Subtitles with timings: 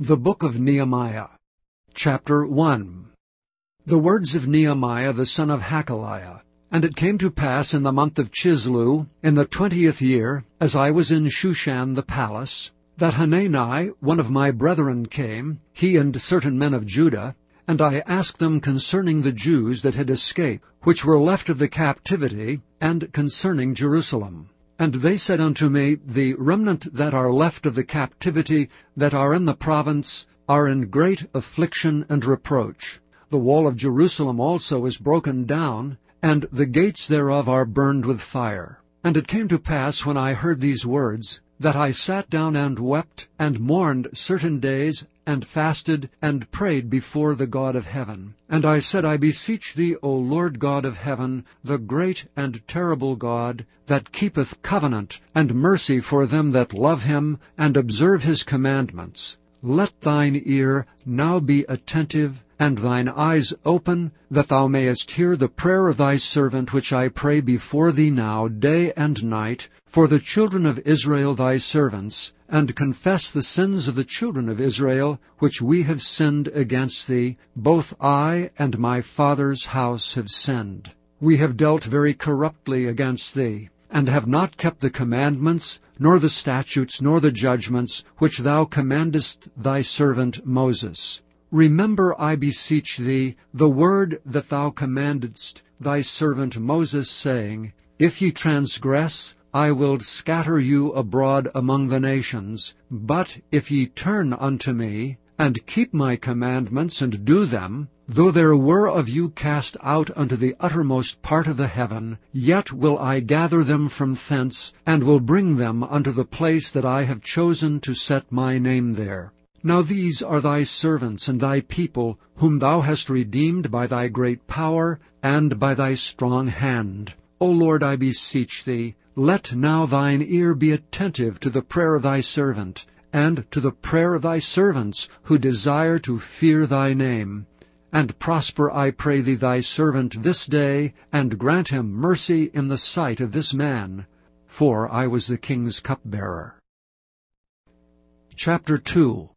[0.00, 1.28] The Book of Nehemiah
[1.94, 3.06] Chapter 1
[3.86, 6.40] The words of Nehemiah the son of Hachaliah.
[6.72, 10.74] And it came to pass in the month of Chisleu, in the twentieth year, as
[10.74, 16.20] I was in Shushan the palace, that Hanani, one of my brethren, came, he and
[16.20, 17.36] certain men of Judah,
[17.68, 21.68] and I asked them concerning the Jews that had escaped, which were left of the
[21.68, 24.50] captivity, and concerning Jerusalem.
[24.76, 29.32] And they said unto me, The remnant that are left of the captivity that are
[29.32, 33.00] in the province are in great affliction and reproach.
[33.28, 38.20] The wall of Jerusalem also is broken down, and the gates thereof are burned with
[38.20, 38.80] fire.
[39.04, 42.78] And it came to pass, when I heard these words, that I sat down and
[42.78, 48.34] wept, and mourned certain days, and fasted, and prayed before the God of heaven.
[48.48, 53.16] And I said, I beseech thee, O Lord God of heaven, the great and terrible
[53.16, 59.36] God, that keepeth covenant and mercy for them that love him, and observe his commandments.
[59.62, 65.48] Let thine ear now be attentive, and thine eyes open, that thou mayest hear the
[65.48, 70.20] prayer of thy servant which I pray before thee now day and night, for the
[70.20, 75.60] children of Israel thy servants, and confess the sins of the children of Israel, which
[75.60, 80.92] we have sinned against thee, both I and my father's house have sinned.
[81.18, 86.28] We have dealt very corruptly against thee, and have not kept the commandments, nor the
[86.28, 91.22] statutes, nor the judgments, which thou commandest thy servant Moses.
[91.50, 98.30] Remember, I beseech thee, the word that thou commandedst thy servant Moses, saying, If ye
[98.30, 102.74] transgress, I will scatter you abroad among the nations.
[102.90, 108.56] But if ye turn unto me, and keep my commandments, and do them, though there
[108.56, 113.20] were of you cast out unto the uttermost part of the heaven, yet will I
[113.20, 117.78] gather them from thence, and will bring them unto the place that I have chosen
[117.82, 119.32] to set my name there.
[119.62, 124.48] Now these are thy servants and thy people, whom thou hast redeemed by thy great
[124.48, 127.14] power and by thy strong hand.
[127.40, 132.02] O Lord, I beseech thee, let now thine ear be attentive to the prayer of
[132.02, 137.46] thy servant, and to the prayer of thy servants, who desire to fear thy name.
[137.92, 142.76] And prosper, I pray thee, thy servant this day, and grant him mercy in the
[142.76, 144.06] sight of this man.
[144.48, 146.58] For I was the king's cupbearer.
[148.34, 149.30] Chapter 2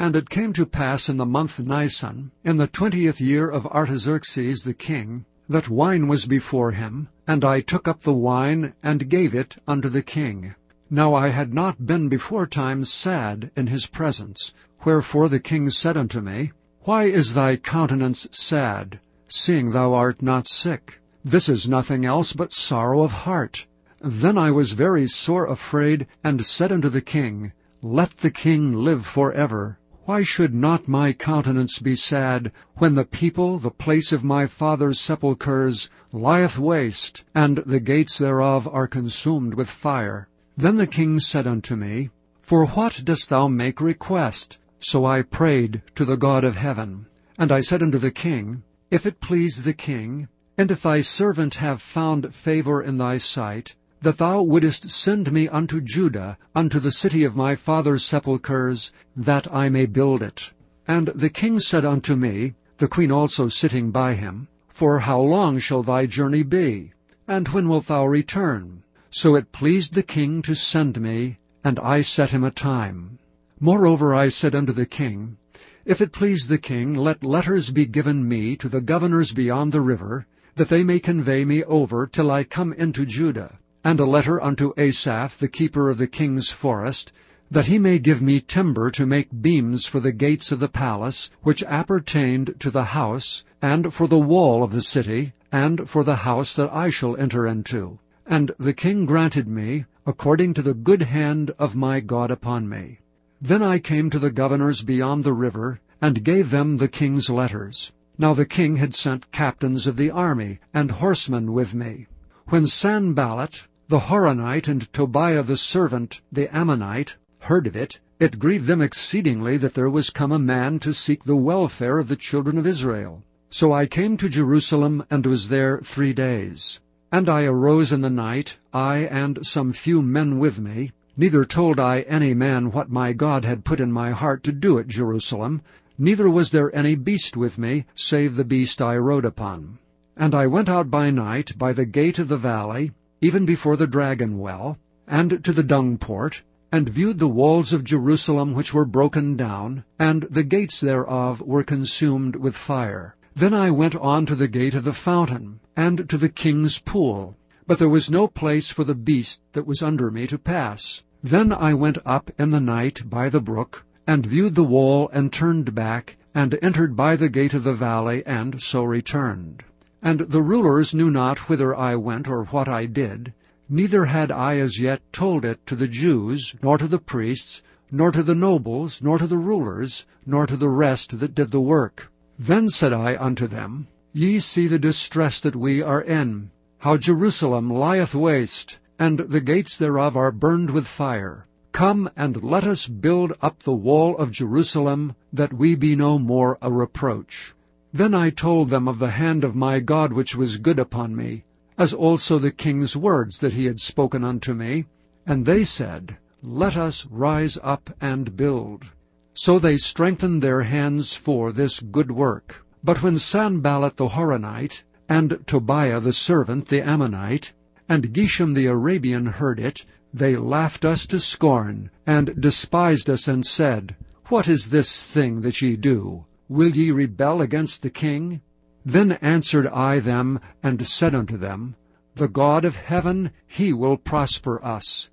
[0.00, 4.64] And it came to pass in the month Nisan, in the twentieth year of Artaxerxes
[4.64, 9.34] the king, that wine was before him, and I took up the wine, and gave
[9.34, 10.54] it unto the king.
[10.90, 14.54] Now I had not been beforetime sad in his presence.
[14.84, 16.52] Wherefore the king said unto me,
[16.82, 21.00] Why is thy countenance sad, seeing thou art not sick?
[21.24, 23.66] This is nothing else but sorrow of heart.
[24.00, 27.52] Then I was very sore afraid, and said unto the king,
[27.82, 29.78] Let the king live for ever.
[30.06, 35.00] Why should not my countenance be sad, when the people, the place of my father's
[35.00, 40.28] sepulchres, lieth waste, and the gates thereof are consumed with fire?
[40.56, 44.58] Then the king said unto me, For what dost thou make request?
[44.78, 47.06] So I prayed to the God of heaven.
[47.36, 48.62] And I said unto the king,
[48.92, 53.74] If it please the king, and if thy servant have found favor in thy sight,
[54.02, 59.52] that thou wouldest send me unto Judah, unto the city of my father's sepulchres, that
[59.52, 60.52] I may build it.
[60.86, 65.58] And the king said unto me, the queen also sitting by him, For how long
[65.58, 66.92] shall thy journey be?
[67.26, 68.82] And when wilt thou return?
[69.08, 73.18] So it pleased the king to send me, and I set him a time.
[73.58, 75.38] Moreover I said unto the king,
[75.86, 79.80] If it please the king, let letters be given me to the governors beyond the
[79.80, 80.26] river,
[80.56, 84.72] that they may convey me over till I come into Judah and a letter unto
[84.76, 87.12] Asaph, the keeper of the king's forest,
[87.52, 91.30] that he may give me timber to make beams for the gates of the palace,
[91.42, 96.16] which appertained to the house, and for the wall of the city, and for the
[96.16, 98.00] house that I shall enter into.
[98.26, 102.98] And the king granted me, according to the good hand of my God upon me.
[103.40, 107.92] Then I came to the governors beyond the river, and gave them the king's letters.
[108.18, 112.08] Now the king had sent captains of the army, and horsemen with me.
[112.48, 118.66] When Sanballat, the Horonite and Tobiah the servant, the Ammonite, heard of it, it grieved
[118.66, 122.58] them exceedingly that there was come a man to seek the welfare of the children
[122.58, 123.22] of Israel.
[123.48, 126.80] So I came to Jerusalem, and was there three days.
[127.12, 131.78] And I arose in the night, I and some few men with me, neither told
[131.78, 135.62] I any man what my God had put in my heart to do at Jerusalem,
[135.96, 139.78] neither was there any beast with me, save the beast I rode upon.
[140.16, 142.90] And I went out by night by the gate of the valley,
[143.26, 144.78] even before the dragon well,
[145.08, 146.40] and to the dung port,
[146.70, 151.64] and viewed the walls of Jerusalem which were broken down, and the gates thereof were
[151.64, 153.16] consumed with fire.
[153.34, 157.36] Then I went on to the gate of the fountain, and to the king's pool.
[157.66, 161.02] But there was no place for the beast that was under me to pass.
[161.20, 165.32] Then I went up in the night by the brook, and viewed the wall, and
[165.32, 169.64] turned back, and entered by the gate of the valley, and so returned.
[170.02, 173.32] And the rulers knew not whither I went or what I did,
[173.68, 178.12] neither had I as yet told it to the Jews, nor to the priests, nor
[178.12, 182.12] to the nobles, nor to the rulers, nor to the rest that did the work.
[182.38, 187.70] Then said I unto them, Ye see the distress that we are in, how Jerusalem
[187.70, 191.46] lieth waste, and the gates thereof are burned with fire.
[191.72, 196.58] Come and let us build up the wall of Jerusalem, that we be no more
[196.60, 197.54] a reproach.
[197.96, 201.44] Then I told them of the hand of my God which was good upon me,
[201.78, 204.84] as also the king's words that he had spoken unto me.
[205.24, 208.84] And they said, Let us rise up and build.
[209.32, 212.66] So they strengthened their hands for this good work.
[212.84, 217.54] But when Sanballat the Horonite, and Tobiah the servant the Ammonite,
[217.88, 223.46] and Geshem the Arabian heard it, they laughed us to scorn, and despised us, and
[223.46, 223.96] said,
[224.26, 226.26] What is this thing that ye do?
[226.48, 228.40] Will ye rebel against the king?
[228.84, 231.74] Then answered I them, and said unto them,
[232.14, 235.10] The God of heaven, he will prosper us.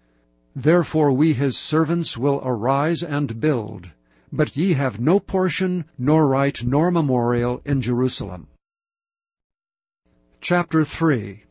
[0.56, 3.90] Therefore we his servants will arise and build.
[4.32, 8.48] But ye have no portion, nor right, nor memorial in Jerusalem.
[10.40, 11.44] Chapter 3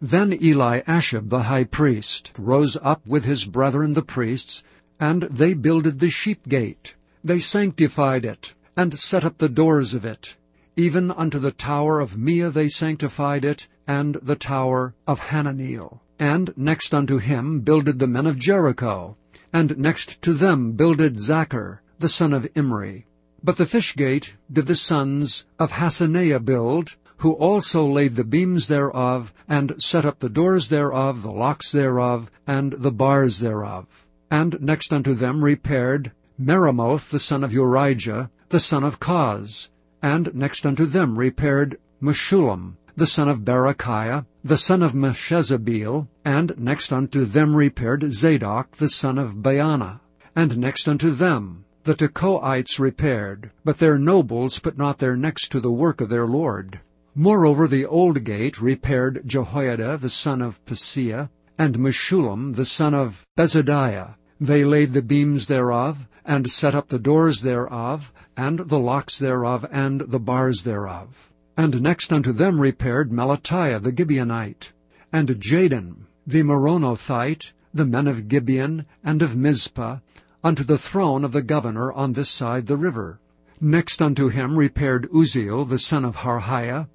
[0.00, 4.62] Then Eliashib the high priest rose up with his brethren the priests,
[4.98, 6.94] and they builded the sheep gate.
[7.22, 10.36] They sanctified it, and set up the doors of it.
[10.76, 16.00] Even unto the tower of Meah they sanctified it, and the tower of Hananeel.
[16.18, 19.16] And next unto him builded the men of Jericho,
[19.52, 23.06] and next to them builded Zaccur, the son of Imri.
[23.42, 28.66] But the fish gate did the sons of Hassenaah build, who also laid the beams
[28.68, 33.86] thereof, and set up the doors thereof, the locks thereof, and the bars thereof.
[34.30, 39.70] And next unto them repaired Meremoth the son of Urijah, the son of Koz,
[40.02, 46.52] and next unto them repaired Meshullam, the son of Berechiah, the son of Meshezabeel, and
[46.58, 50.00] next unto them repaired Zadok, the son of Baana,
[50.34, 55.60] and next unto them the Tekoites repaired, but their nobles put not their necks to
[55.60, 56.80] the work of their lord.
[57.14, 63.24] Moreover the old gate repaired Jehoiada the son of Paseah, and Meshullam the son of
[63.38, 64.16] Besodeiah.
[64.40, 69.64] They laid the beams thereof, and set up the doors thereof, and the locks thereof,
[69.70, 71.30] and the bars thereof.
[71.56, 74.72] And next unto them repaired Melatiah the Gibeonite,
[75.10, 80.00] and Jadon the Meronothite, the men of Gibeon and of Mizpah,
[80.44, 83.18] unto the throne of the governor on this side the river.
[83.60, 86.88] Next unto him repaired Uzziel the son of Harhaiah,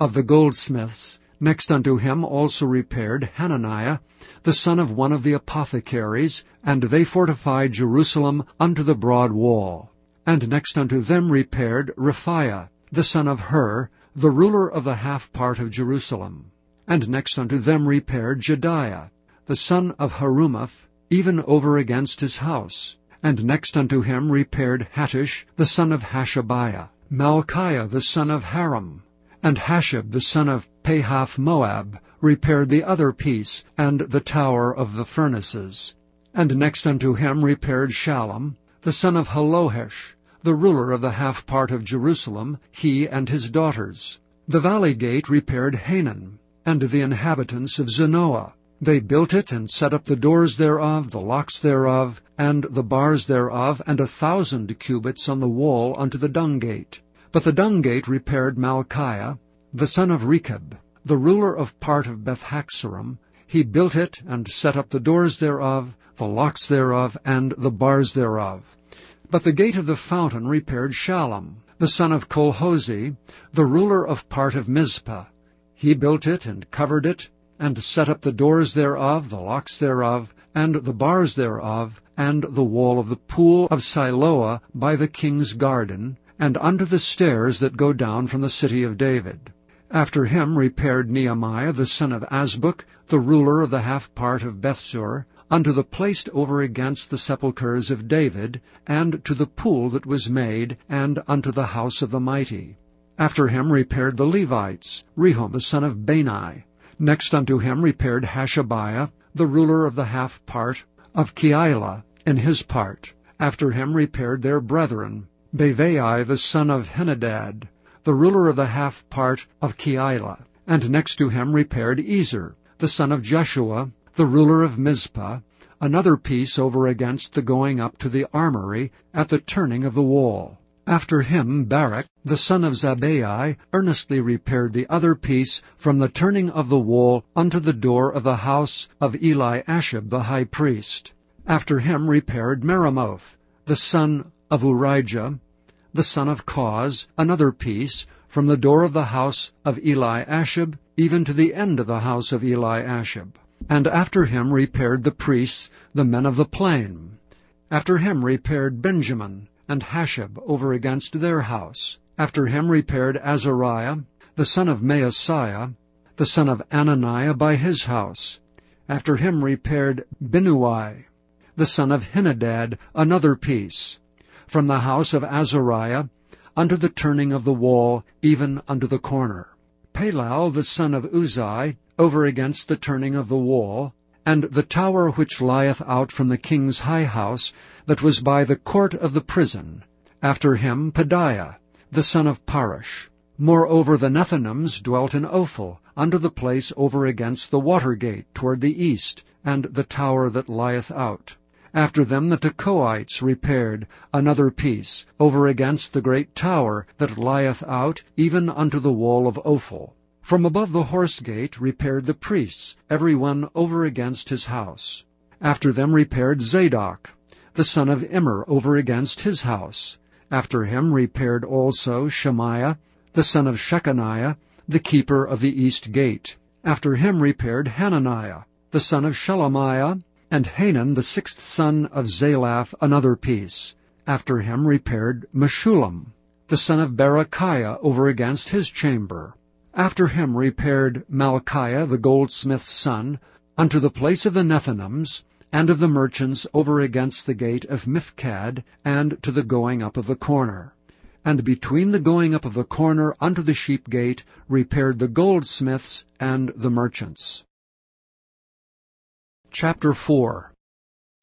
[0.00, 1.18] of the goldsmiths.
[1.40, 3.98] Next unto him also repaired Hananiah,
[4.42, 9.92] the son of one of the apothecaries, and they fortified Jerusalem unto the broad wall.
[10.26, 15.32] And next unto them repaired Rephaiah, the son of Hur, the ruler of the half
[15.32, 16.50] part of Jerusalem.
[16.88, 19.10] And next unto them repaired Jedaiah,
[19.44, 22.96] the son of Harumaph, even over against his house.
[23.22, 29.02] And next unto him repaired Hattush, the son of Hashabiah, Malchiah, the son of Haram,
[29.40, 34.96] and Hashub, the son of Pahath Moab, repaired the other piece, and the tower of
[34.96, 35.94] the furnaces.
[36.32, 41.44] And next unto him repaired Shallum, the son of Halohesh, the ruler of the half
[41.44, 44.18] part of Jerusalem, he and his daughters.
[44.48, 48.54] The valley gate repaired Hanan, and the inhabitants of Zanoah.
[48.80, 53.26] They built it, and set up the doors thereof, the locks thereof, and the bars
[53.26, 57.02] thereof, and a thousand cubits on the wall unto the dung gate.
[57.30, 59.38] But the dung gate repaired Malchiah,
[59.74, 63.18] the son of Rechab, the ruler of part of Bethhaccerem.
[63.46, 68.14] He built it, and set up the doors thereof, the locks thereof, and the bars
[68.14, 68.62] thereof.
[69.30, 73.14] But the gate of the fountain repaired Shallum, the son of Colhozeh,
[73.52, 75.26] the ruler of part of Mizpah.
[75.74, 80.34] He built it, and covered it, and set up the doors thereof, the locks thereof,
[80.54, 85.52] and the bars thereof, and the wall of the pool of Siloah by the king's
[85.52, 89.52] garden, and under the stairs that go down from the city of David.
[89.90, 94.60] After him repaired Nehemiah the son of Azbuk, the ruler of the half part of
[94.60, 100.04] Bethzur, unto the place over against the sepulchres of David, and to the pool that
[100.04, 102.76] was made, and unto the house of the mighty.
[103.18, 106.66] After him repaired the Levites, Rehum the son of Bani,
[106.98, 112.62] Next unto him repaired Hashabiah, the ruler of the half part of Keilah in his
[112.62, 113.14] part.
[113.40, 117.68] After him repaired their brethren, Bavai the son of Henadad,
[118.08, 120.42] the ruler of the half part of Keilah.
[120.66, 125.40] And next to him repaired Ezer, the son of Jeshua, the ruler of Mizpah,
[125.78, 130.02] another piece over against the going up to the armory at the turning of the
[130.02, 130.56] wall.
[130.86, 136.48] After him Baruch, the son of Zabbai, earnestly repaired the other piece from the turning
[136.48, 141.12] of the wall unto the door of the house of Eli Eliashib the high priest.
[141.46, 143.36] After him repaired Meremoth,
[143.66, 145.40] the son of Urijah,
[145.94, 151.24] the son of Koz, another piece, from the door of the house of Eliashib even
[151.24, 153.36] to the end of the house of Eliashib.
[153.68, 157.18] And after him repaired the priests, the men of the plain.
[157.70, 161.98] After him repaired Benjamin and Hashab over against their house.
[162.18, 163.98] After him repaired Azariah,
[164.36, 165.74] the son of Maaseiah,
[166.16, 168.40] the son of Ananiah by his house.
[168.88, 171.04] After him repaired Binnui,
[171.56, 173.98] the son of Henadad, another piece,
[174.48, 176.04] from the house of Azariah
[176.56, 179.48] unto the turning of the wall, even unto the corner.
[179.92, 183.92] Palal, the son of Uzai, over against the turning of the wall,
[184.24, 187.52] and the tower which lieth out from the king's high house,
[187.86, 189.84] that was by the court of the prison.
[190.22, 191.56] After him Pedaiah,
[191.92, 193.08] the son of Parosh.
[193.36, 198.60] Moreover the Nethinims dwelt in Ophel, under the place over against the water gate toward
[198.60, 201.36] the east, and the tower that lieth out.
[201.74, 208.02] After them the Tekoites repaired another piece, over against the great tower that lieth out,
[208.16, 209.94] even unto the wall of Ophel.
[210.22, 215.04] From above the horse gate repaired the priests, every one over against his house.
[215.42, 217.10] After them repaired Zadok,
[217.52, 219.98] the son of Immer, over against his house.
[220.30, 222.78] After him repaired also Shemaiah,
[223.12, 226.34] the son of Shechaniah, the keeper of the east gate.
[226.64, 232.74] After him repaired Hananiah, the son of Shelemiah, and Hanan, the sixth son of Zalaph,
[232.82, 233.74] another piece.
[234.06, 236.12] After him repaired Meshullam,
[236.48, 239.34] the son of Berechiah, over against his chamber.
[239.72, 243.18] After him repaired Malchiah the goldsmith's son
[243.56, 247.86] unto the place of the Nethinims, and of the merchants over against the gate of
[247.86, 250.74] Miphkad, and to the going up of the corner.
[251.24, 256.04] And between the going up of the corner unto the sheep gate repaired the goldsmiths
[256.20, 257.44] and the merchants.
[259.50, 260.52] Chapter 4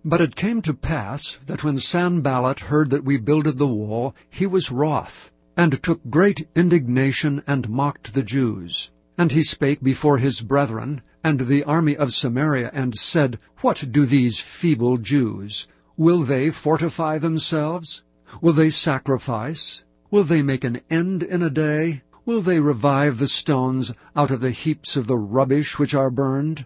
[0.04, 4.48] But it came to pass that when Sanballat heard that we builded the wall, he
[4.48, 8.90] was wroth, and took great indignation, and mocked the Jews.
[9.16, 14.08] And he spake before his brethren, and the army of Samaria, and said, What do
[14.08, 15.68] these feeble Jews?
[15.96, 18.04] Will they fortify themselves?
[18.42, 19.84] Will they sacrifice?
[20.10, 22.02] Will they make an end in a day?
[22.26, 26.66] Will they revive the stones out of the heaps of the rubbish which are burned?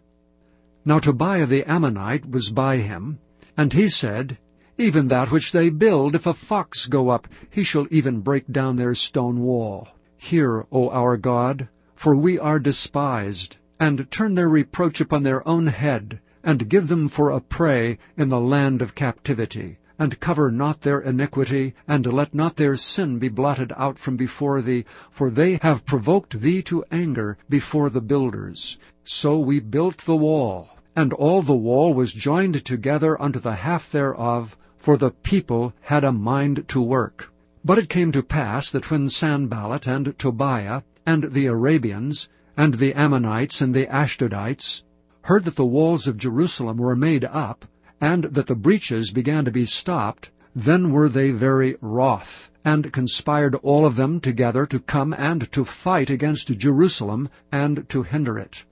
[0.85, 3.19] Now Tobiah the Ammonite was by him,
[3.57, 4.37] and he said,
[4.77, 8.77] even that which they build, if a fox go up, he shall even break down
[8.77, 9.89] their stone wall.
[10.15, 15.67] Hear, O our God, for we are despised, and turn their reproach upon their own
[15.67, 20.79] head, and give them for a prey in the land of captivity, and cover not
[20.79, 25.59] their iniquity, and let not their sin be blotted out from before thee, for they
[25.61, 28.77] have provoked thee to anger before the builders.
[29.03, 33.91] So we built the wall, and all the wall was joined together unto the half
[33.91, 37.31] thereof, for the people had a mind to work.
[37.65, 42.93] But it came to pass that when Sanballat and Tobiah and the Arabians and the
[42.93, 44.83] Ammonites and the Ashdodites
[45.23, 47.65] heard that the walls of Jerusalem were made up,
[48.01, 53.55] and that the breaches began to be stopped, then were they very wroth, and conspired
[53.55, 58.63] all of them together to come and to fight against Jerusalem, and to hinder it.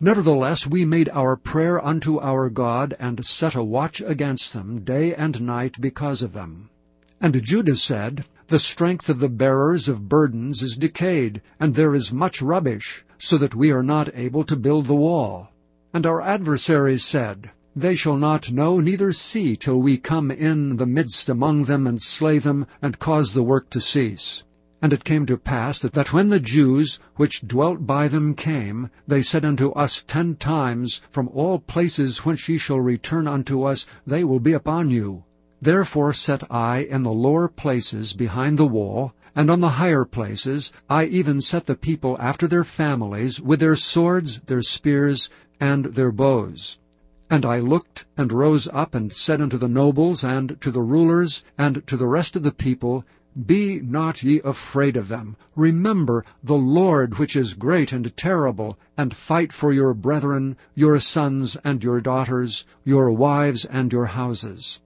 [0.00, 5.14] Nevertheless we made our prayer unto our God, and set a watch against them day
[5.14, 6.68] and night because of them.
[7.20, 12.12] And Judah said, The strength of the bearers of burdens is decayed, and there is
[12.12, 15.48] much rubbish, so that we are not able to build the wall.
[15.92, 20.86] And our adversaries said, They shall not know neither see till we come in the
[20.86, 24.44] midst among them, and slay them, and cause the work to cease.
[24.80, 29.22] And it came to pass that when the Jews which dwelt by them came, they
[29.22, 34.22] said unto us ten times, From all places whence ye shall return unto us, they
[34.22, 35.24] will be upon you.
[35.60, 40.72] Therefore set I in the lower places behind the wall, and on the higher places
[40.88, 45.28] I even set the people after their families, with their swords, their spears,
[45.58, 46.78] and their bows.
[47.30, 51.42] And I looked and rose up and said unto the nobles and to the rulers
[51.56, 53.02] and to the rest of the people,
[53.46, 55.36] Be not ye afraid of them.
[55.56, 61.56] Remember the Lord which is great and terrible, and fight for your brethren, your sons
[61.64, 64.80] and your daughters, your wives and your houses.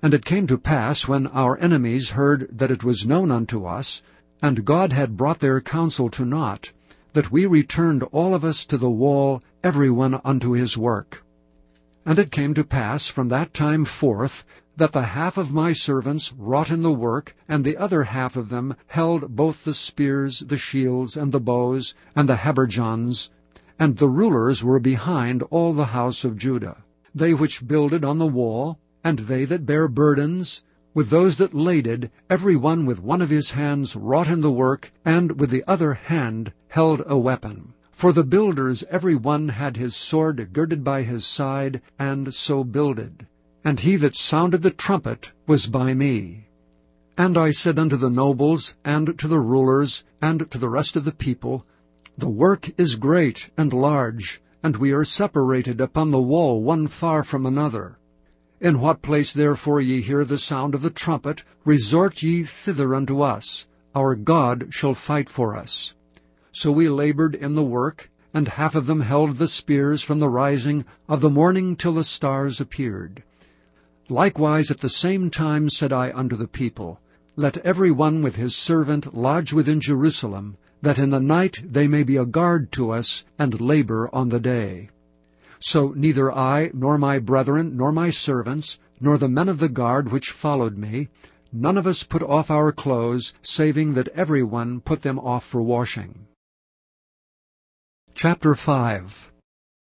[0.00, 4.02] And it came to pass, when our enemies heard that it was known unto us,
[4.40, 6.70] and God had brought their counsel to naught,
[7.12, 11.24] that we returned all of us to the wall, every one unto his work.
[12.08, 14.44] And it came to pass from that time forth,
[14.76, 18.48] that the half of my servants wrought in the work, and the other half of
[18.48, 23.30] them held both the spears, the shields, and the bows, and the habergeons,
[23.76, 26.76] and the rulers were behind all the house of Judah.
[27.12, 30.62] They which builded on the wall, and they that bare burdens,
[30.94, 34.92] with those that laded, every one with one of his hands wrought in the work,
[35.04, 37.72] and with the other hand held a weapon.
[37.96, 43.26] For the builders every one had his sword girded by his side, and so builded
[43.66, 46.46] and he that sounded the trumpet was by me.
[47.18, 51.04] And I said unto the nobles, and to the rulers, and to the rest of
[51.04, 51.66] the people,
[52.16, 57.24] The work is great and large, and we are separated upon the wall one far
[57.24, 57.98] from another.
[58.60, 63.20] In what place therefore ye hear the sound of the trumpet, resort ye thither unto
[63.22, 63.66] us.
[63.96, 65.92] Our God shall fight for us.
[66.58, 70.30] So we labored in the work, and half of them held the spears from the
[70.30, 73.22] rising of the morning till the stars appeared.
[74.08, 76.98] Likewise at the same time said I unto the people,
[77.36, 82.02] Let every one with his servant lodge within Jerusalem, that in the night they may
[82.02, 84.88] be a guard to us, and labor on the day.
[85.60, 90.10] So neither I, nor my brethren, nor my servants, nor the men of the guard
[90.10, 91.10] which followed me,
[91.52, 95.60] none of us put off our clothes, saving that every one put them off for
[95.60, 96.26] washing.
[98.18, 99.30] Chapter 5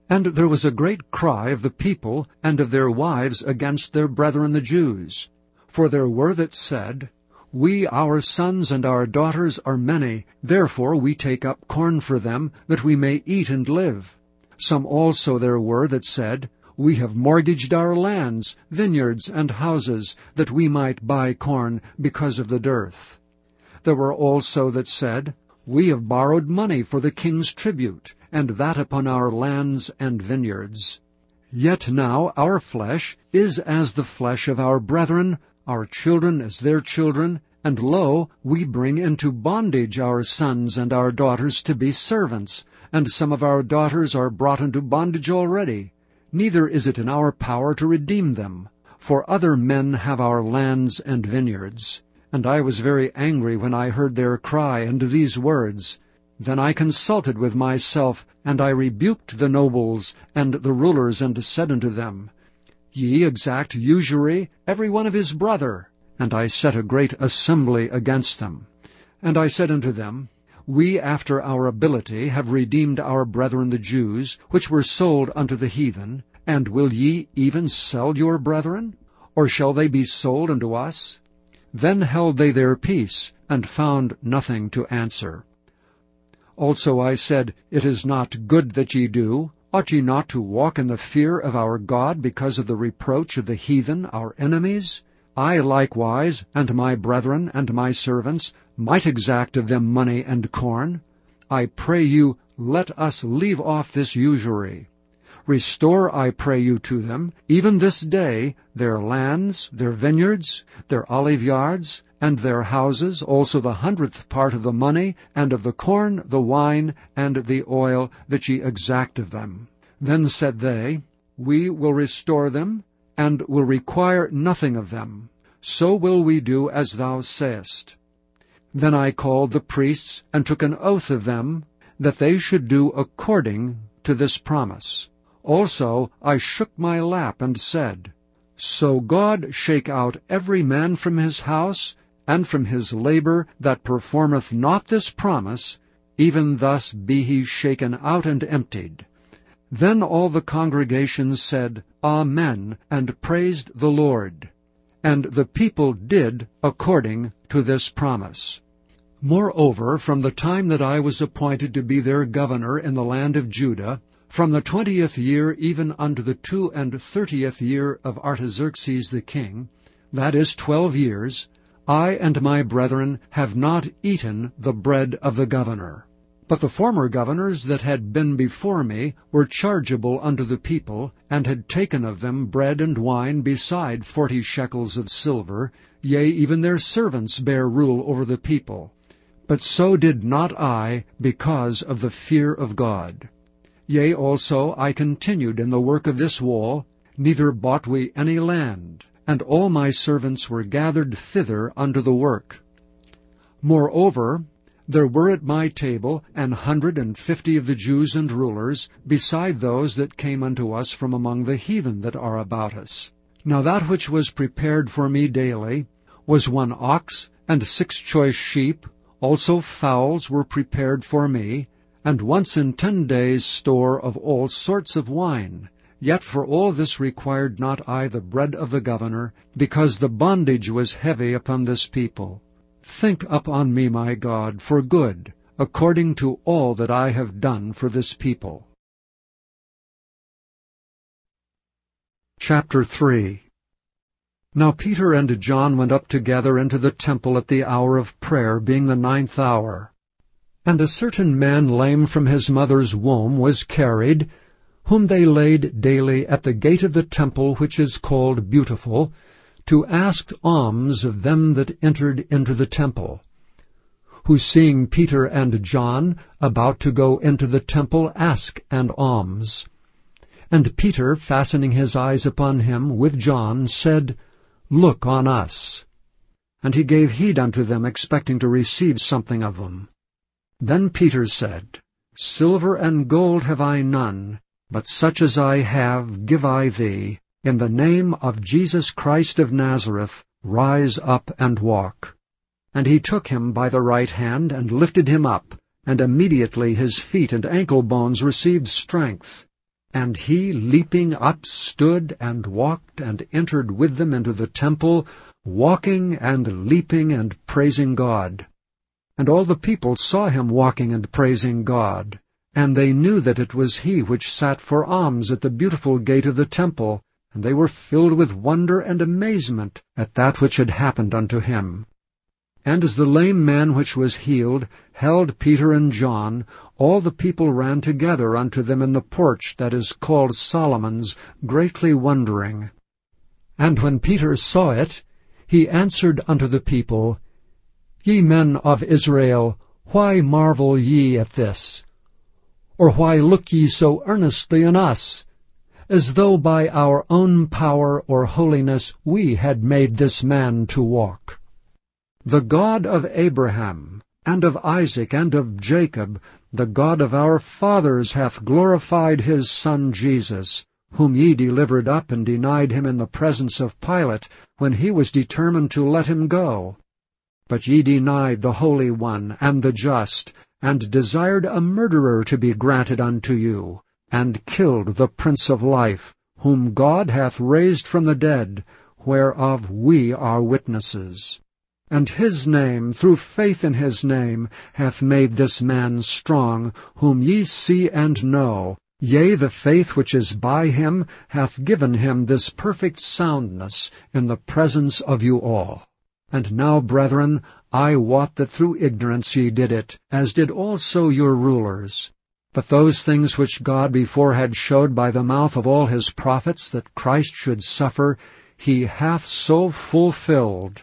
[0.08, 4.08] and there was a great cry of the people and of their wives against their
[4.08, 5.28] brethren the Jews.
[5.68, 7.10] For there were that said,
[7.52, 12.52] We, our sons and our daughters, are many, therefore we take up corn for them,
[12.68, 14.16] that we may eat and live.
[14.56, 20.50] Some also there were that said, We have mortgaged our lands, vineyards, and houses, that
[20.50, 23.18] we might buy corn, because of the dearth.
[23.82, 25.34] There were also that said,
[25.68, 31.00] We have borrowed money for the king's tribute, and that upon our lands and vineyards.
[31.50, 36.80] Yet now our flesh is as the flesh of our brethren, our children as their
[36.80, 42.64] children, and lo, we bring into bondage our sons and our daughters to be servants,
[42.92, 45.92] and some of our daughters are brought into bondage already.
[46.30, 51.00] Neither is it in our power to redeem them, for other men have our lands
[51.00, 52.02] and vineyards.
[52.32, 55.98] And I was very angry when I heard their cry and these words,
[56.40, 61.70] then I consulted with myself, and I rebuked the nobles and the rulers, and said
[61.70, 62.30] unto them,
[62.90, 65.88] Ye exact usury, every one of his brother.
[66.18, 68.66] And I set a great assembly against them.
[69.22, 70.28] And I said unto them,
[70.66, 75.68] We after our ability have redeemed our brethren the Jews, which were sold unto the
[75.68, 78.96] heathen, and will ye even sell your brethren?
[79.36, 81.20] Or shall they be sold unto us?
[81.78, 85.44] Then held they their peace, and found nothing to answer.
[86.56, 89.52] Also I said, It is not good that ye do.
[89.74, 93.36] Ought ye not to walk in the fear of our God because of the reproach
[93.36, 95.02] of the heathen, our enemies?
[95.36, 101.02] I likewise, and my brethren, and my servants, might exact of them money and corn.
[101.50, 104.88] I pray you, let us leave off this usury.
[105.48, 111.40] Restore, I pray you, to them, even this day, their lands, their vineyards, their olive
[111.40, 116.20] yards, and their houses, also the hundredth part of the money, and of the corn,
[116.24, 119.68] the wine, and the oil, that ye exact of them.
[120.00, 121.02] Then said they,
[121.36, 122.82] We will restore them,
[123.16, 125.28] and will require nothing of them.
[125.60, 127.94] So will we do as thou sayest.
[128.74, 131.64] Then I called the priests, and took an oath of them,
[132.00, 135.08] that they should do according to this promise.
[135.46, 138.12] Also I shook my lap, and said,
[138.56, 141.94] So God shake out every man from his house,
[142.26, 145.78] and from his labor that performeth not this promise,
[146.18, 149.06] even thus be he shaken out and emptied.
[149.70, 154.50] Then all the congregation said, Amen, and praised the Lord.
[155.04, 158.60] And the people did according to this promise.
[159.22, 163.36] Moreover, from the time that I was appointed to be their governor in the land
[163.36, 164.00] of Judah,
[164.36, 169.66] from the twentieth year even unto the two and thirtieth year of Artaxerxes the king,
[170.12, 171.48] that is twelve years,
[171.88, 176.06] I and my brethren have not eaten the bread of the governor.
[176.48, 181.46] But the former governors that had been before me were chargeable unto the people, and
[181.46, 185.72] had taken of them bread and wine beside forty shekels of silver,
[186.02, 188.92] yea, even their servants bare rule over the people.
[189.46, 193.30] But so did not I, because of the fear of God.
[193.88, 196.84] Yea, also I continued in the work of this wall,
[197.16, 202.64] neither bought we any land, and all my servants were gathered thither unto the work.
[203.62, 204.42] Moreover,
[204.88, 209.60] there were at my table an hundred and fifty of the Jews and rulers, beside
[209.60, 213.12] those that came unto us from among the heathen that are about us.
[213.44, 215.86] Now that which was prepared for me daily
[216.26, 218.84] was one ox and six choice sheep,
[219.20, 221.68] also fowls were prepared for me,
[222.06, 225.68] and once in ten days store of all sorts of wine.
[225.98, 230.70] Yet for all this required not I the bread of the governor, because the bondage
[230.70, 232.40] was heavy upon this people.
[232.80, 237.88] Think upon me, my God, for good, according to all that I have done for
[237.88, 238.68] this people.
[242.38, 243.42] Chapter 3
[244.54, 248.60] Now Peter and John went up together into the temple at the hour of prayer,
[248.60, 249.92] being the ninth hour.
[250.68, 254.28] And a certain man lame from his mother's womb was carried,
[254.86, 259.12] whom they laid daily at the gate of the temple which is called Beautiful,
[259.66, 263.22] to ask alms of them that entered into the temple,
[264.24, 269.66] who seeing Peter and John about to go into the temple ask an alms.
[270.50, 274.16] And Peter, fastening his eyes upon him with John, said,
[274.68, 275.84] Look on us.
[276.60, 279.90] And he gave heed unto them, expecting to receive something of them.
[280.60, 281.80] Then Peter said,
[282.16, 284.40] Silver and gold have I none,
[284.70, 287.20] but such as I have give I thee.
[287.44, 292.16] In the name of Jesus Christ of Nazareth, rise up and walk.
[292.72, 296.98] And he took him by the right hand, and lifted him up, and immediately his
[296.98, 299.46] feet and ankle bones received strength.
[299.92, 305.06] And he, leaping up, stood and walked, and entered with them into the temple,
[305.44, 308.46] walking and leaping and praising God.
[309.18, 312.20] And all the people saw him walking and praising God.
[312.54, 316.26] And they knew that it was he which sat for alms at the beautiful gate
[316.26, 317.02] of the temple,
[317.32, 321.86] and they were filled with wonder and amazement at that which had happened unto him.
[322.64, 326.44] And as the lame man which was healed held Peter and John,
[326.78, 331.94] all the people ran together unto them in the porch that is called Solomon's, greatly
[331.94, 332.70] wondering.
[333.58, 335.02] And when Peter saw it,
[335.46, 337.20] he answered unto the people,
[338.06, 341.82] Ye men of Israel, why marvel ye at this?
[342.78, 345.24] Or why look ye so earnestly on us?
[345.88, 351.40] as though by our own power or holiness we had made this man to walk.
[352.24, 356.20] The God of Abraham, and of Isaac, and of Jacob,
[356.52, 362.24] the God of our fathers hath glorified his Son Jesus, whom ye delivered up and
[362.24, 366.76] denied him in the presence of Pilate, when he was determined to let him go.
[367.48, 372.52] But ye denied the Holy One, and the Just, and desired a murderer to be
[372.54, 378.16] granted unto you, and killed the Prince of Life, whom God hath raised from the
[378.16, 378.64] dead,
[378.98, 381.38] whereof we are witnesses.
[381.88, 387.44] And his name, through faith in his name, hath made this man strong, whom ye
[387.44, 388.76] see and know.
[388.98, 394.36] Yea, the faith which is by him hath given him this perfect soundness in the
[394.36, 395.84] presence of you all.
[396.32, 401.36] And now, brethren, I wot that through ignorance ye did it, as did also your
[401.36, 402.10] rulers.
[402.52, 406.68] But those things which God before had showed by the mouth of all his prophets
[406.70, 408.18] that Christ should suffer,
[408.56, 410.82] he hath so fulfilled.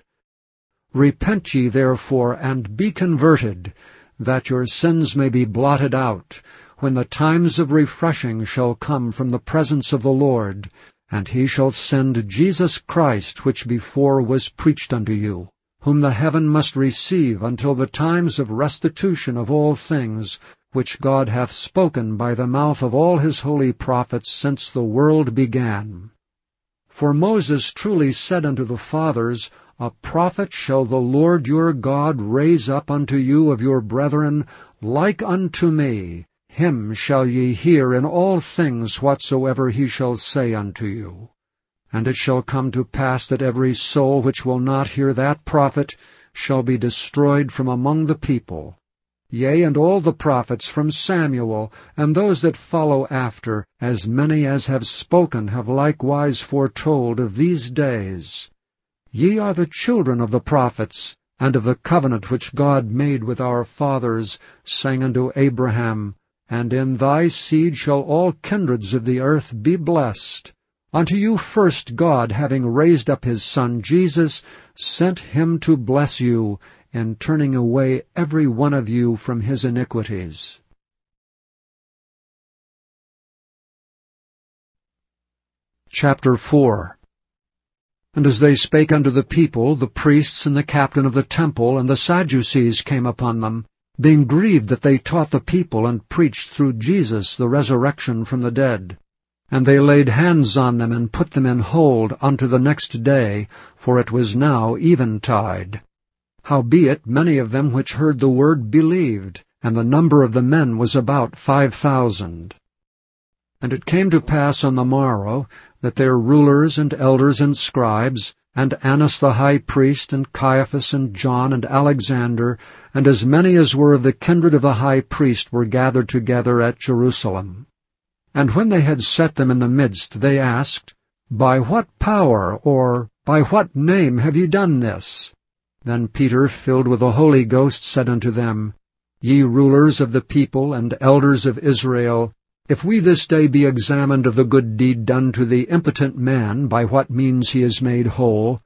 [0.94, 3.74] Repent ye therefore, and be converted,
[4.20, 6.42] that your sins may be blotted out,
[6.78, 10.70] when the times of refreshing shall come from the presence of the Lord,
[11.14, 15.48] and he shall send Jesus Christ, which before was preached unto you,
[15.82, 20.40] whom the heaven must receive until the times of restitution of all things,
[20.72, 25.36] which God hath spoken by the mouth of all his holy prophets since the world
[25.36, 26.10] began.
[26.88, 32.72] For Moses truly said unto the fathers, A prophet shall the Lord your God raise
[32.72, 34.48] up unto you of your brethren,
[34.82, 36.26] like unto me.
[36.56, 41.30] Him shall ye hear in all things whatsoever he shall say unto you.
[41.92, 45.98] And it shall come to pass that every soul which will not hear that prophet
[46.32, 48.78] shall be destroyed from among the people.
[49.32, 54.68] Yea, and all the prophets from Samuel, and those that follow after, as many as
[54.68, 58.52] have spoken, have likewise foretold of these days.
[59.10, 63.42] Ye are the children of the prophets, and of the covenant which God made with
[63.42, 66.14] our fathers, saying unto Abraham,
[66.54, 70.54] And in thy seed shall all kindreds of the earth be blessed.
[70.94, 74.44] Unto you first God, having raised up his Son Jesus,
[74.76, 76.60] sent him to bless you,
[76.92, 80.60] in turning away every one of you from his iniquities.
[85.90, 87.00] Chapter 4
[88.14, 91.80] And as they spake unto the people, the priests and the captain of the temple
[91.80, 93.66] and the Sadducees came upon them,
[94.00, 98.52] being grieved that they taught the people and preached through Jesus the resurrection from the
[98.52, 98.98] dead.
[99.52, 103.48] And they laid hands on them and put them in hold unto the next day,
[103.76, 105.82] for it was now eventide.
[106.44, 110.78] Howbeit many of them which heard the word believed, and the number of the men
[110.78, 112.56] was about five thousand.
[113.62, 115.48] And it came to pass on the morrow
[115.82, 121.16] that their rulers and elders and scribes, and Annas the high priest, and Caiaphas, and
[121.16, 122.60] John, and Alexander,
[122.94, 126.62] and as many as were of the kindred of the high priest were gathered together
[126.62, 127.66] at Jerusalem.
[128.36, 130.94] And when they had set them in the midst, they asked,
[131.32, 135.34] By what power, or by what name have ye done this?
[135.84, 138.76] Then Peter, filled with the Holy Ghost, said unto them,
[139.20, 142.32] Ye rulers of the people and elders of Israel,
[142.74, 146.66] if we this day be examined of the good deed done to the impotent man,
[146.66, 148.60] by what means he is made whole,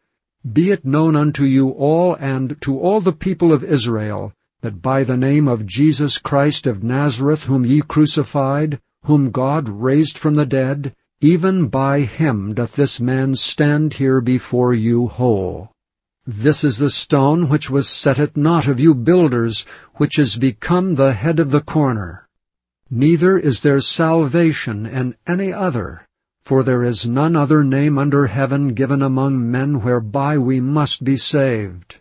[0.54, 5.04] be it known unto you all and to all the people of Israel, that by
[5.04, 10.46] the name of Jesus Christ of Nazareth, whom ye crucified, whom God raised from the
[10.46, 15.70] dead, even by him doth this man stand here before you whole.
[16.26, 19.66] This is the stone which was set at naught of you builders,
[19.96, 22.27] which is become the head of the corner.
[22.90, 26.02] Neither is there salvation in any other,
[26.46, 31.18] for there is none other name under heaven given among men whereby we must be
[31.18, 31.98] saved.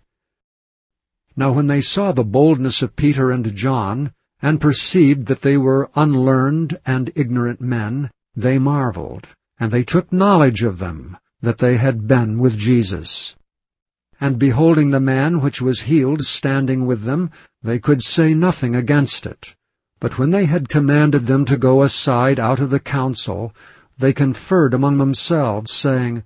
[1.35, 5.91] Now when they saw the boldness of Peter and John, and perceived that they were
[5.97, 9.27] unlearned and ignorant men, they marveled,
[9.59, 13.35] and they took knowledge of them, that they had been with Jesus.
[14.21, 19.27] And beholding the man which was healed standing with them, they could say nothing against
[19.27, 19.56] it.
[19.99, 23.55] But when they had commanded them to go aside out of the council,
[23.97, 26.23] they conferred among themselves, saying,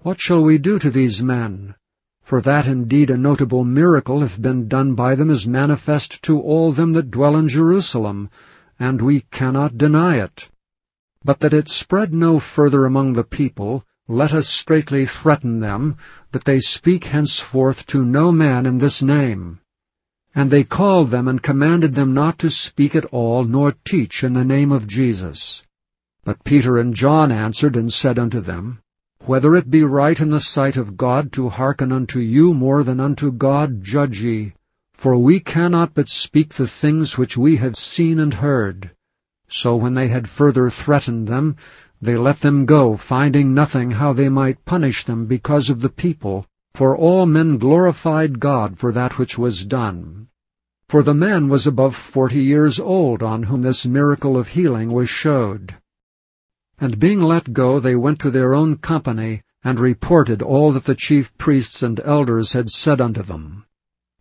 [0.00, 1.76] What shall we do to these men?
[2.24, 6.72] For that indeed a notable miracle hath been done by them is manifest to all
[6.72, 8.28] them that dwell in Jerusalem,
[8.78, 10.48] and we cannot deny it.
[11.24, 15.96] But that it spread no further among the people, let us straitly threaten them,
[16.32, 19.60] that they speak henceforth to no man in this name.
[20.34, 24.32] And they called them and commanded them not to speak at all, nor teach in
[24.32, 25.62] the name of Jesus.
[26.24, 28.78] But Peter and John answered and said unto them,
[29.26, 32.98] Whether it be right in the sight of God to hearken unto you more than
[32.98, 34.54] unto God, judge ye.
[34.94, 38.92] For we cannot but speak the things which we have seen and heard.
[39.48, 41.56] So when they had further threatened them,
[42.00, 46.46] they let them go, finding nothing how they might punish them because of the people,
[46.74, 50.28] for all men glorified God for that which was done.
[50.88, 55.08] For the man was above forty years old on whom this miracle of healing was
[55.08, 55.74] showed.
[56.78, 60.94] And being let go, they went to their own company, and reported all that the
[60.94, 63.64] chief priests and elders had said unto them.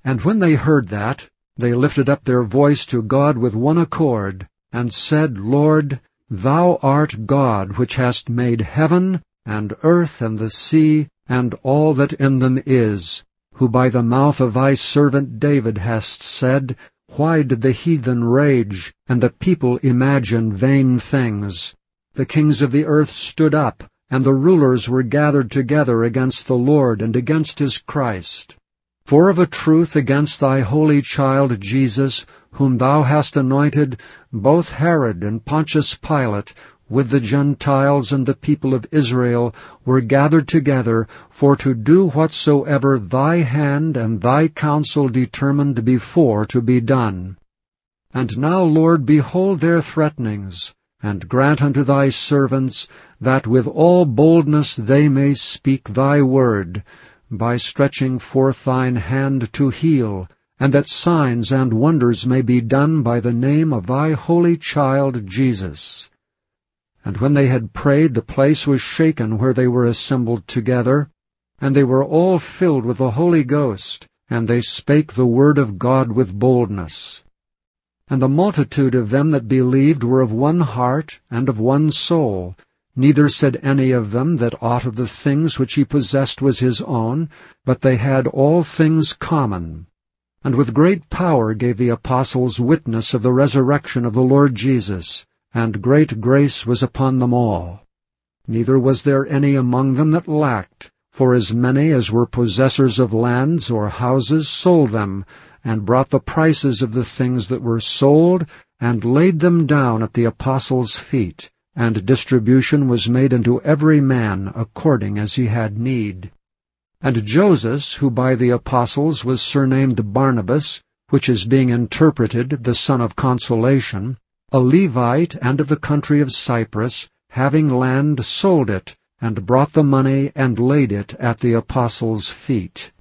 [0.03, 4.47] And when they heard that, they lifted up their voice to God with one accord,
[4.71, 11.09] and said, Lord, Thou art God, which hast made heaven, and earth, and the sea,
[11.29, 16.21] and all that in them is, who by the mouth of thy servant David hast
[16.21, 16.75] said,
[17.15, 21.75] Why did the heathen rage, and the people imagine vain things?
[22.13, 26.57] The kings of the earth stood up, and the rulers were gathered together against the
[26.57, 28.57] Lord and against his Christ.
[29.05, 33.97] For of a truth against thy holy child Jesus, whom thou hast anointed,
[34.33, 36.53] both Herod and Pontius Pilate,
[36.91, 42.99] with the Gentiles and the people of Israel were gathered together for to do whatsoever
[42.99, 47.37] thy hand and thy counsel determined before to be done.
[48.13, 52.89] And now, Lord, behold their threatenings, and grant unto thy servants
[53.21, 56.83] that with all boldness they may speak thy word,
[57.31, 60.27] by stretching forth thine hand to heal,
[60.59, 65.25] and that signs and wonders may be done by the name of thy holy child
[65.25, 66.09] Jesus.
[67.03, 71.09] And when they had prayed, the place was shaken where they were assembled together,
[71.59, 75.79] and they were all filled with the Holy Ghost, and they spake the word of
[75.79, 77.23] God with boldness.
[78.07, 82.55] And the multitude of them that believed were of one heart and of one soul,
[82.95, 86.81] neither said any of them that aught of the things which he possessed was his
[86.81, 87.29] own,
[87.65, 89.87] but they had all things common.
[90.43, 95.25] And with great power gave the apostles witness of the resurrection of the Lord Jesus,
[95.53, 97.81] and great grace was upon them all.
[98.47, 103.13] Neither was there any among them that lacked, for as many as were possessors of
[103.13, 105.25] lands or houses sold them,
[105.63, 108.45] and brought the prices of the things that were sold,
[108.79, 114.51] and laid them down at the apostles' feet, and distribution was made unto every man
[114.55, 116.31] according as he had need.
[117.01, 123.01] And Joses, who by the apostles was surnamed Barnabas, which is being interpreted the son
[123.01, 124.17] of consolation,
[124.53, 129.83] a Levite and of the country of Cyprus, having land sold it, and brought the
[129.83, 132.91] money and laid it at the apostles' feet.